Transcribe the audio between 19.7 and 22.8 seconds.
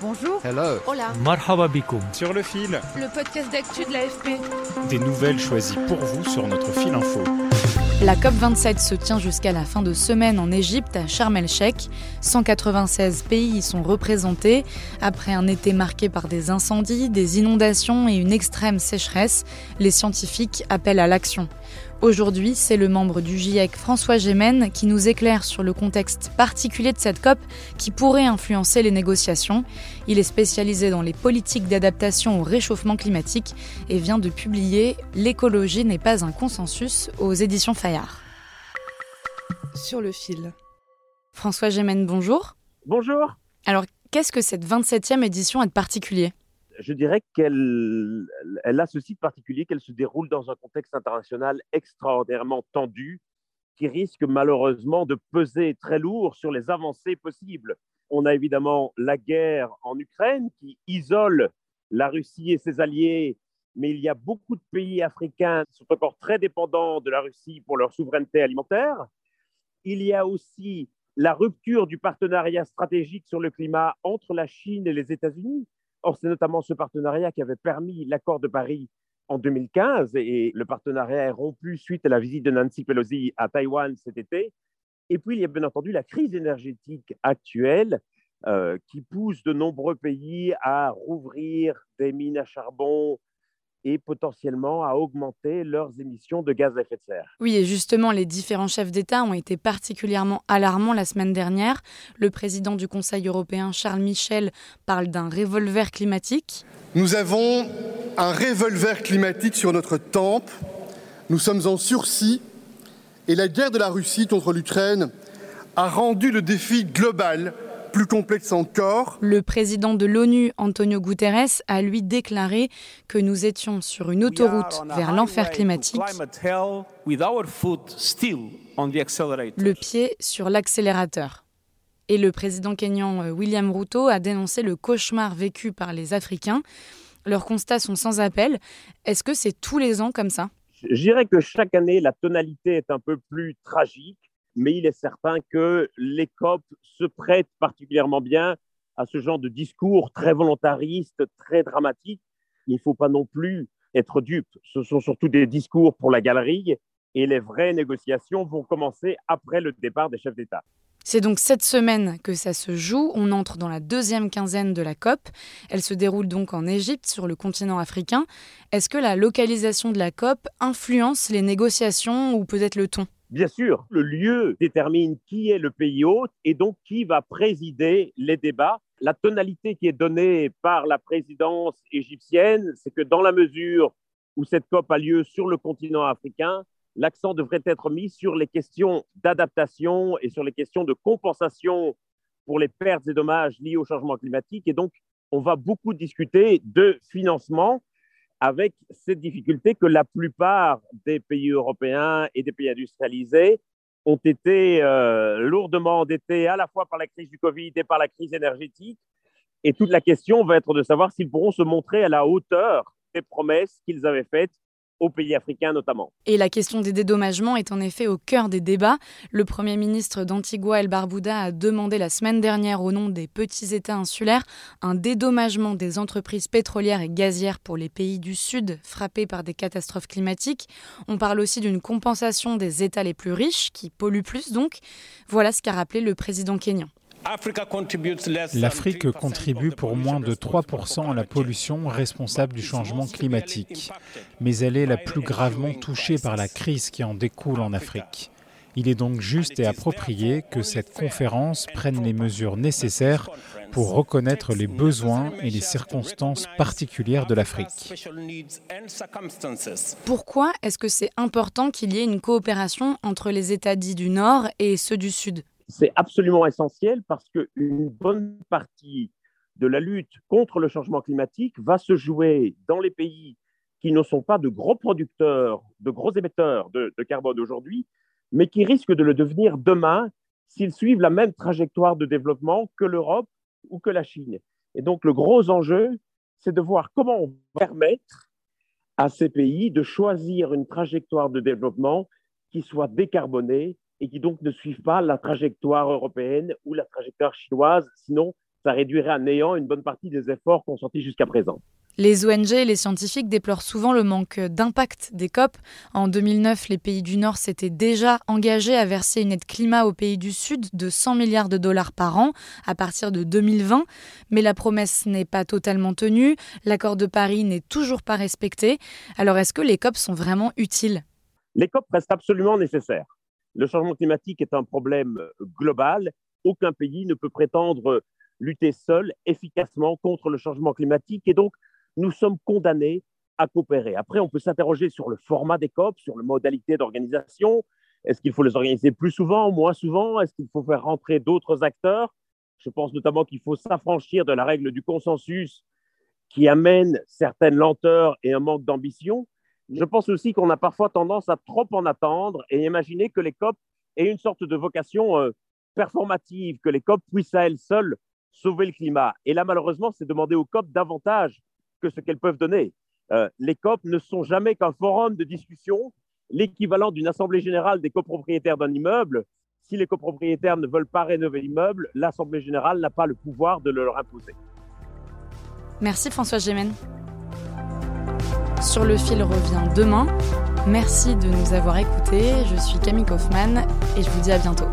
les scientifiques appellent à l'action. Aujourd'hui, c'est